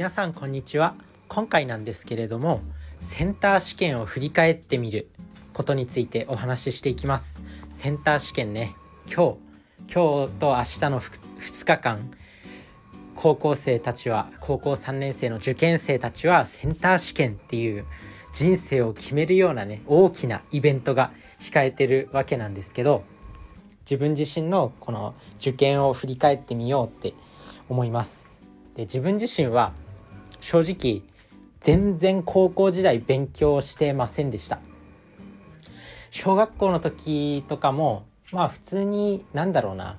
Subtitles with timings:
[0.00, 0.94] 皆さんこんにちは。
[1.28, 2.62] 今回なんですけれども
[3.00, 5.10] センター試験を振り返ってみる
[5.52, 7.42] ことについてお話ししていきます。
[7.68, 8.74] センター試験ね
[9.14, 12.10] 今日今日と明日の 2, 日間
[13.14, 17.84] 高校生たちは高校3年生の受験生たちはセンター試験っていう
[18.32, 23.04] 人生を決めるようなね大きなイベントが控えてるわけなんですけど
[23.80, 27.12] 自分自身のこの受験を振り返ってみようって
[27.68, 28.40] 思います。
[28.76, 29.74] で自分自身は
[30.40, 31.02] 正直
[31.60, 34.60] 全然高校時代勉強してませんでした。
[36.10, 39.96] 小学校の時とかもまあ普通になんだろうな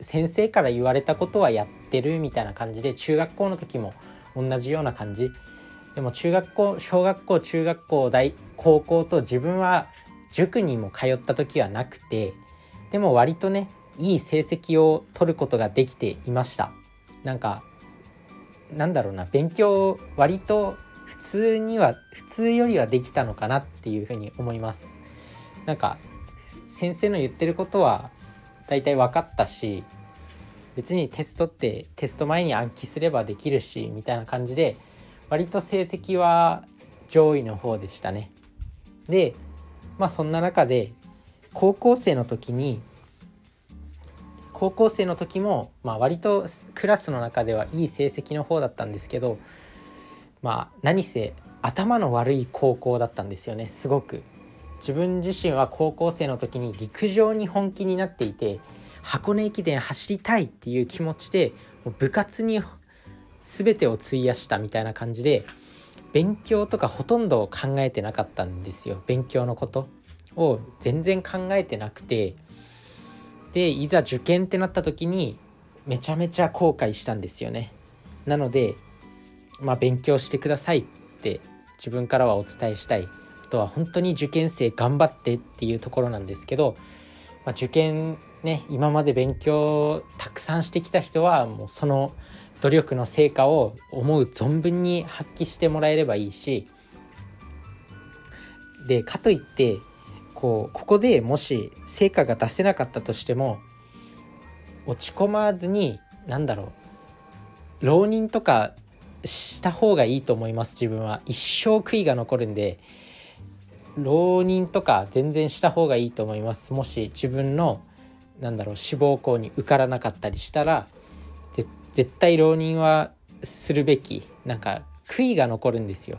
[0.00, 3.92] 先生から言われたことはやってるみたいな感じで中学校の時も
[4.36, 5.30] 同じような感じ。
[5.94, 9.88] でも中学校小学校中学校大高校と自分は
[10.30, 12.32] 塾にも通った時はなくて
[12.92, 13.68] でも割とね
[13.98, 16.70] いい成績を取ることができていました。
[17.24, 17.62] なんか
[18.76, 24.98] なんだろうな勉強割と普通には普通よりはできたのかなっていうふうに思います。
[25.66, 25.98] なんか
[26.66, 28.10] 先生の言ってることは
[28.68, 29.84] 大体分かったし
[30.76, 34.76] 別にテストってテスト前に暗記すればできるしみたいな感じで
[35.28, 36.64] 割と成績は
[37.08, 38.30] 上位の方でしたね。
[39.08, 39.34] で
[39.98, 40.92] まあそんな中で
[41.52, 42.80] 高校生の時に
[44.60, 46.44] 高校生の時も、まあ、割と
[46.74, 49.38] クラスの中ではいい成績の方だったんですけど
[50.42, 54.22] まあ何せ頭の悪い高校だったんですよねすごく。
[54.76, 58.60] 自分自身は高校生の時に陸上に本気になっていて
[59.00, 61.52] 箱根駅伝走りたいっていう気持ちで
[61.98, 62.60] 部活に
[63.42, 65.46] 全てを費やしたみたいな感じで
[66.12, 69.88] 勉強とかほとんど考えてなかったんですよ勉強のこと
[70.36, 72.34] を全然考えてなくて
[73.52, 75.38] でいざ受験ってなった時に
[75.86, 77.72] めちゃめちゃ後悔したんですよね。
[78.26, 78.74] なので
[79.60, 80.84] まあ勉強してくださいっ
[81.22, 81.40] て
[81.78, 83.08] 自分からはお伝えしたい。
[83.44, 86.76] あとは本当に受験生頑張ってっていうところなんですけど、
[87.44, 92.12] まあ、受験ね今まで勉強たくさんしてきた人はもうその
[92.60, 96.68] 努力の成果を思う存分に発揮してもらえればいいし
[98.86, 99.78] でかといって
[100.40, 103.58] こうここでもし成果が出せなかったとしても
[104.86, 106.72] 落ち込まずに何だろ
[107.82, 108.72] う浪人とか
[109.24, 111.20] した方がいいと思います自分は。
[111.26, 112.78] 一生悔いが残るんで
[113.96, 116.72] 浪人とか全然した方がいいと思います。
[116.72, 117.82] もし自分の
[118.40, 120.86] なんだろう志望校に受からなかったりしたら
[121.92, 123.10] 絶対浪人は
[123.42, 126.18] するべきなんか悔いが残るんですよ。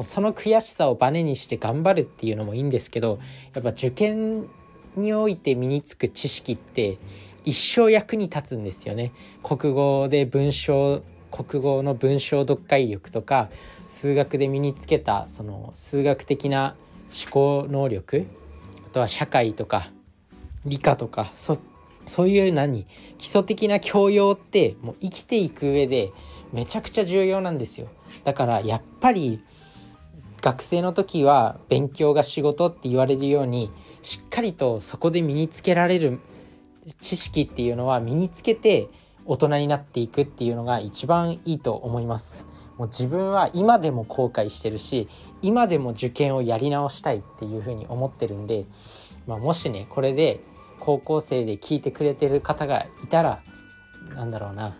[0.00, 3.18] もうその悔しさをバネにして頑張るっていうのもいいんですけど
[3.52, 4.48] やっぱ受験
[4.96, 6.96] において身につく知識って
[7.44, 9.12] 一生役に立つんですよね。
[9.42, 13.50] 国語で文章国語の文章読解力とか
[13.84, 16.76] 数学で身につけたその数学的な
[17.12, 18.26] 思考能力
[18.86, 19.90] あとは社会とか
[20.64, 21.58] 理科とかそ
[22.06, 22.86] そういう何
[23.18, 26.10] 基礎的な教養ってもう生きていく上で
[26.54, 27.88] めちゃくちゃ重要なんですよ
[28.24, 29.44] だからやっぱり
[30.40, 33.70] 学生の時は勉強が仕事って言われるように
[34.02, 36.20] しっかりとそこで身につけられる
[37.00, 38.88] 知識っていうのは身につけて
[39.26, 42.46] 大人になっていくっていうのが一番いいと思います。
[42.78, 45.06] もう自分は今でも後悔してるし
[45.42, 48.64] 今でも受験をやり直したいっていうふうに思ってるんで、
[49.26, 50.40] まあ、もしねこれで
[50.78, 53.42] 高校生で聞いてくれてる方がいたら
[54.14, 54.78] なんだろうな。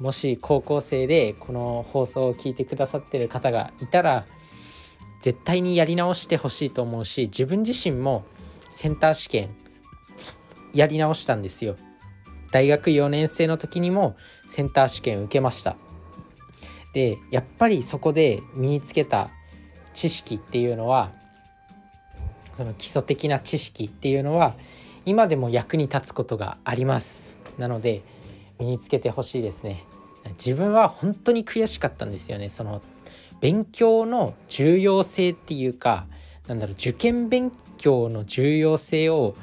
[0.00, 4.26] もし高校生でこの放送を聞いてくださってる方がいたら
[5.20, 8.24] 絶対にやり直してほしいと思うし自分自身も
[8.70, 9.50] センター試験
[10.72, 11.76] やり直したんですよ。
[12.50, 14.16] 大学4年生の時にも
[14.46, 15.76] センター試験受けました。
[16.94, 19.30] でやっぱりそこで身につけた
[19.92, 21.12] 知識っていうのは
[22.54, 24.56] その基礎的な知識っていうのは
[25.04, 27.38] 今でも役に立つことがあります。
[27.58, 28.02] なので
[28.58, 29.84] 身につけてほしいですね。
[30.38, 32.48] 自分は本当に悔しかったんですよね。
[32.48, 32.82] その
[33.40, 36.06] 勉強の重要性っていうか
[36.46, 39.34] なんだろう受験勉強の重要性を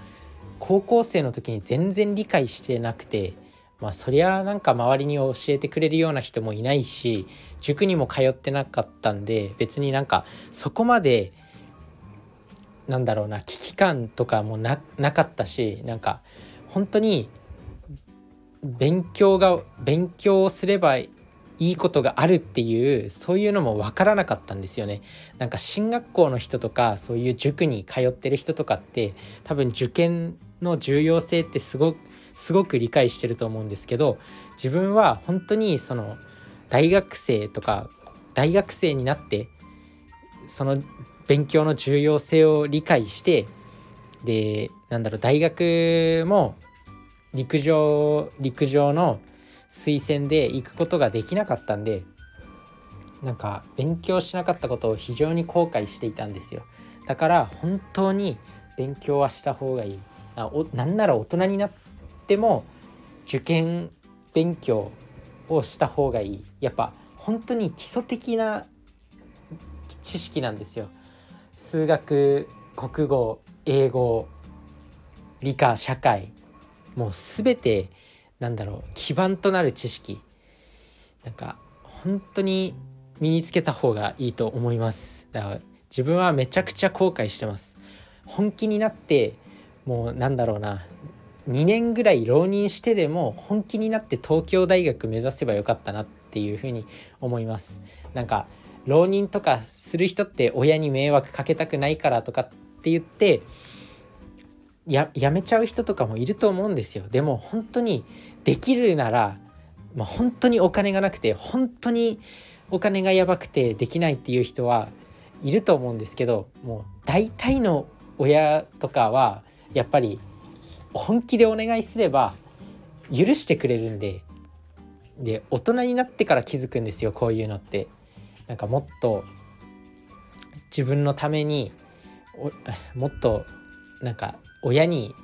[0.60, 3.34] 高校生の時に全然理解してなくて
[3.80, 7.28] まあそりゃなんか周りに教えてくれるような人もいないし
[7.62, 11.34] 塾にも通ってなかったんで別になんかそこまで
[12.88, 14.78] なんだろうな危機感とかもな
[15.12, 16.22] かったしなんか
[16.70, 17.30] 本当に
[18.64, 21.10] 勉強が勉強をすればい
[21.60, 25.02] いことがあるっていうそういうのも分からなかったんですよね。
[25.38, 29.14] なんか進学校の人とかそういう塾に通ってる人とかって
[29.44, 31.98] 多分受験の重要性ってすごく
[32.38, 34.20] すごく理解してると思うんですけど
[34.58, 36.18] 自分は本当にその
[36.70, 37.90] 大学生とか
[38.36, 39.48] 大学生になって
[40.46, 40.84] その
[41.28, 43.48] 勉強の重要性を理解して
[44.24, 46.56] でなんだろう大学も
[47.34, 49.20] 陸上陸上の
[49.70, 52.04] 推薦で行くことができなかったんで
[53.22, 56.64] なんか勉強しなかったことを非常に後悔していたんですよ。
[57.08, 58.38] だから本当に
[58.78, 60.00] 勉強はした方がいい。
[60.36, 61.72] あおなんなら大人になっ
[62.28, 62.64] ても
[63.26, 63.90] 受験
[64.34, 64.92] 勉強
[65.50, 66.46] をした方がいい。
[66.60, 68.66] やっぱ本当に基礎的な
[70.04, 70.90] 知識なんですよ。
[71.56, 74.28] 数学国語英語
[75.42, 76.37] 理科社会。
[76.98, 77.90] もう全て
[78.40, 80.20] なんだろう基盤となる知識。
[81.24, 82.74] なんか本当に
[83.20, 85.28] 身につけた方がいいと思います。
[85.32, 85.60] だから
[85.90, 87.78] 自分はめちゃくちゃ後悔してます。
[88.26, 89.36] 本気になって
[89.86, 90.86] もうなんだろうな。
[91.48, 96.86] 2年ぐらい浪人してでも本気になって東京大学目指せばよかったなっていうふうに
[97.22, 97.80] 思います。
[98.14, 98.48] なんか
[98.86, 102.50] 浪人とかする人って親に迷惑かけたくないからとかっ
[102.82, 103.42] て言って
[104.88, 107.06] やめちゃう人とかもいると思うんですよ。
[107.10, 108.06] でも本当に
[108.44, 109.38] できるなら、
[109.96, 112.20] まあ、本当にお金がなくて本当に
[112.72, 114.90] お金がやばくてできないっていう人は
[115.44, 117.88] いると思うんですけどもう大体の
[118.18, 119.44] 親とかは
[119.74, 120.20] やっぱり
[120.94, 122.34] 本気でお願いすれば
[123.12, 124.24] 許してくれるんで
[125.20, 127.88] で大人になってから気づくんですよこういうのって。
[128.48, 129.24] なんかもっと
[130.72, 131.72] 自分のために
[132.96, 133.46] もっと
[134.02, 135.16] なんか親に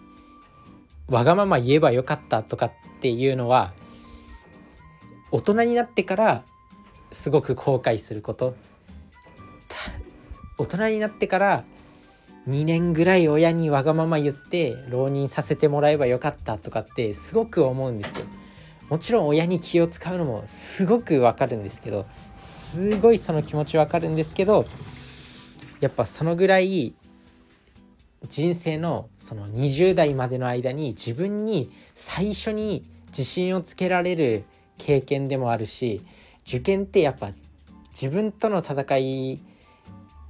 [1.07, 2.71] わがまま言えばよかったとかっ
[3.01, 3.73] ていうのは
[5.31, 6.43] 大人になってから
[7.11, 8.55] すごく後悔すること
[10.57, 11.63] 大人になってから
[12.47, 18.25] 2年ぐらい親にわがまま言って浪人させてもらえばよかったとかってすごく思うんですよ。
[18.89, 22.05] もちろん親に気を使うのもすごくわかるんですけど
[22.35, 24.65] すごいその気持ちわかるんですけど
[25.79, 26.93] やっぱそのぐらい
[28.27, 34.45] 人生のその20代までの間に自分に最初に自信をつけられる
[34.77, 36.01] 経験でもあるし
[36.47, 37.31] 受験ってやっぱ
[37.91, 39.39] 自分との戦い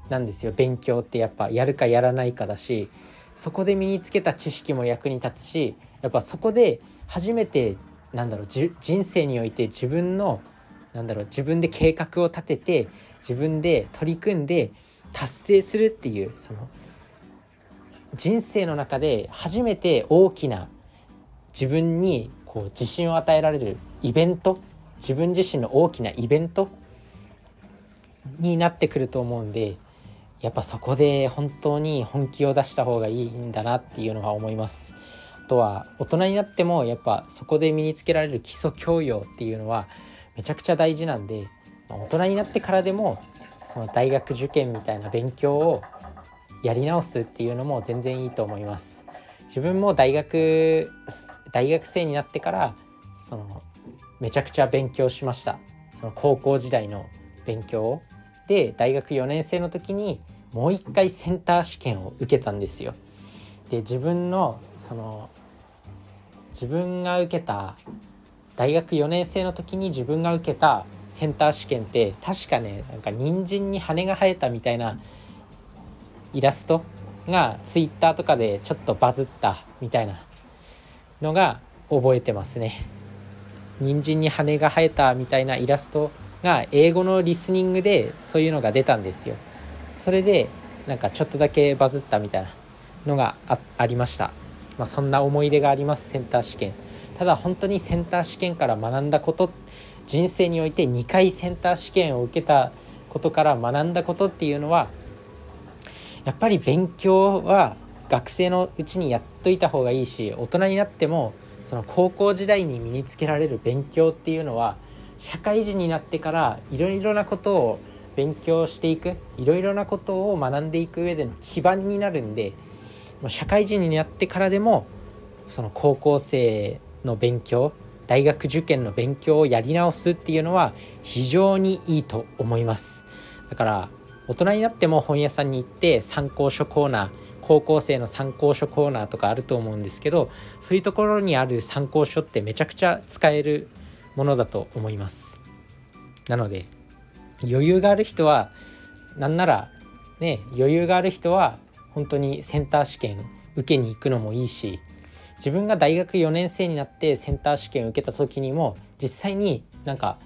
[0.09, 0.51] なんですよ。
[0.51, 2.89] 勉強ってやっぱやるかやらないかだし
[3.35, 7.77] そこで身につけた知識も役に立つしやっぱそこで初めて
[8.11, 10.41] なんだろう人生において自分の
[10.93, 12.87] なんだろう自分で計画を立てて
[13.19, 14.71] 自分で取り組んで
[15.11, 16.67] 達成するっていうその
[18.13, 20.67] 人生の中で初めて大きな
[21.53, 24.59] 自分にこう自信を与えられるイベント
[24.97, 26.69] 自分自身の大きなイベント
[28.39, 29.77] になってくると思うんで
[30.41, 34.93] やっぱそこで本当に本気を出した方がいいんだなっていうのは思います。
[35.45, 39.87] あとは大人になってもやっぱそこで身につけられる基礎教養っていうのは
[40.37, 41.47] めちゃくちゃ大事なんで
[41.89, 43.21] 大人になってからでも
[43.65, 45.81] その大学受験みたいな勉強を
[46.63, 49.05] やり直すっていうのも全然いいと思います。
[49.47, 50.91] 自分も大学
[51.51, 52.75] 大学生になってから
[53.29, 53.61] その
[54.19, 55.59] めちゃくちゃ勉強しました
[55.93, 57.05] その高校時代の
[57.45, 58.01] 勉強
[58.47, 60.21] で大学4年生の時に
[60.53, 62.93] もう一回センター試験を受けたんですよ。
[63.69, 65.29] で自分のその
[66.51, 67.75] 自分が受けた
[68.55, 74.99] 大学4年生の時に自分が受けたセンター試験って確かねなんか人参に羽が生えたみたいな
[76.33, 76.83] イラスト
[77.27, 80.21] がツイッターとかでちょっとバズったみたいな
[81.21, 81.59] のが
[81.89, 82.81] 覚えてますね。
[83.79, 86.11] 人参に羽が生えたみたいなイラスト
[86.43, 89.35] が英語のリスニングでそういうのが出たんですよ。
[89.97, 90.47] それで
[90.87, 92.49] なんかちょっとだけバズったみたいな
[93.05, 93.35] のが
[93.77, 94.31] ありました。
[94.77, 96.73] まあ、そんな思い出がありますセンター試験。
[97.17, 99.51] ただ本当にセンター試験から学んだこと
[100.07, 102.71] 人生において2回センター試験を受けた
[103.09, 104.87] ことから学んだことっていうのは
[106.25, 107.75] やっぱり勉強は
[108.09, 114.77] 学生のうちにやっといた方がいいし大人になってもその高校時代に身につけられる勉強っていうのは
[115.17, 117.79] 社会人になってからいろいろなことを
[118.15, 122.53] 勉強していくいろいろなことを学んでいく上での基盤になるんで
[123.27, 124.85] 社会人になってからでも
[125.47, 127.73] その高校生の勉強
[128.05, 133.03] 大学受験の勉強をやり直すっていうのは非常にいいと思います。
[133.49, 133.89] だから
[134.27, 137.09] 大人になっても本屋さんに行って参考書コーナー
[137.41, 140.29] 高校生の参考書コーナーとかあると思うんですけど
[140.61, 143.67] そういうところにある参考書ってめちゃくちゃ使える
[144.15, 145.41] ものだと思います。
[146.29, 146.65] なので
[147.41, 148.51] 余裕がある人は
[149.17, 149.69] なんなら
[150.19, 151.57] ね余裕がある人は
[151.91, 153.25] 本当にセンター試験
[153.55, 154.79] 受けに行くのもいいし
[155.37, 160.17] 自分が大学4年生になってセンター試験受けた時にも実際になんか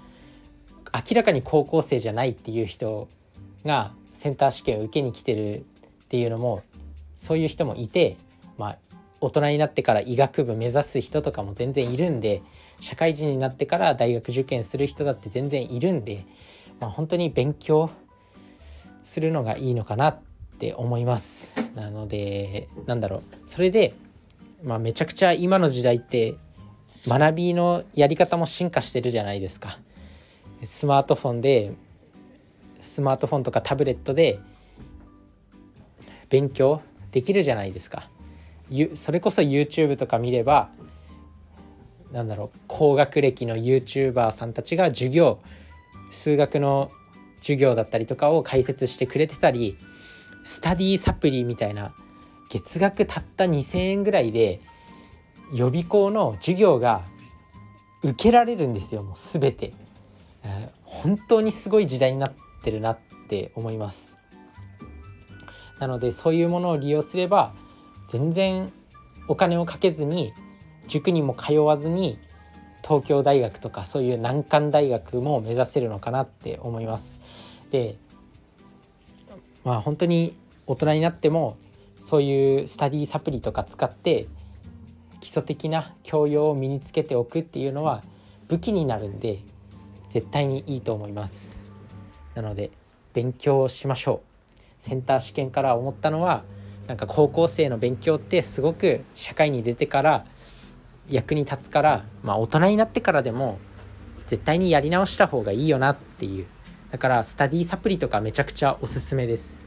[0.94, 3.08] 明らかに高校生じゃないっていう人
[3.64, 5.62] がセンター試験を受けに来てるっ
[6.08, 6.62] ていうのも
[7.14, 8.16] そういう人もいて
[8.56, 8.78] まあ
[9.20, 12.42] 大人になってから医学部目指す人とかも全然いるんで
[12.80, 16.24] 社会人になってから大学受験する人だって全然いるんで、
[16.80, 17.90] まあ、本当に勉強
[19.02, 20.20] するのがいいのかなっ
[20.58, 21.54] て思います。
[21.74, 23.22] なのでなんだろう。
[23.46, 23.94] それで、
[24.62, 26.36] まあ、めちゃくちゃ今の時代って
[27.06, 29.78] 学びのやり方も進化してるじゃないですか。
[30.62, 31.72] スマートフォンで
[32.80, 34.40] スマートフォンとかタブレットで
[36.28, 36.82] 勉強
[37.12, 38.08] できるじゃないですか
[38.94, 40.70] それこそ YouTube とか見れば
[42.12, 45.40] なんだろう高学歴の YouTuber さんたちが授業
[46.10, 46.90] 数学の
[47.40, 49.76] 授業だったりとかを解説してくれてたり
[50.44, 51.94] スタディサプリみたいな
[52.50, 54.60] 月額たった2,000円ぐらいで
[55.52, 57.02] 予備校の授業が
[58.02, 59.72] 受けられるんですよもう全て。
[60.84, 62.98] 本当にすごい時代になっってるなっ
[63.28, 64.18] て思います。
[65.78, 67.54] なのでそういうものを利用すれば
[68.08, 68.72] 全然
[69.28, 70.32] お金をかけずに
[70.88, 72.18] 塾にも通わずに
[72.82, 77.20] 東京大学とかそういう難関大学も目指せるのかなって思います。
[77.70, 77.96] で
[79.64, 80.36] まあ本当に
[80.66, 81.56] 大人になっても
[82.00, 84.26] そういうスタディサプリとか使って
[85.20, 88.02] 基礎的な教養を身につけておくっていうのは
[88.48, 89.40] 武器になるんで
[90.10, 91.67] 絶対にいいと思います
[92.38, 92.70] なので
[93.14, 94.58] 勉強しましょう。
[94.78, 96.44] センター試験から思ったのは
[96.86, 100.24] なんか高校生の勉強ってすごく社会に出てから
[101.08, 103.58] 役に立つからまあ大人になってからでも
[104.28, 106.46] 絶対にやり直した方がいいよなっていう。
[106.92, 109.66] だからスタディサプリとかめちゃくちゃおすすめです。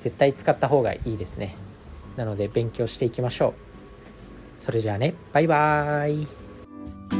[0.00, 1.54] 絶対使った方がいいですね。
[2.16, 3.54] なので勉強していきましょ
[4.58, 4.62] う。
[4.62, 7.19] それじゃあねバイバーイ。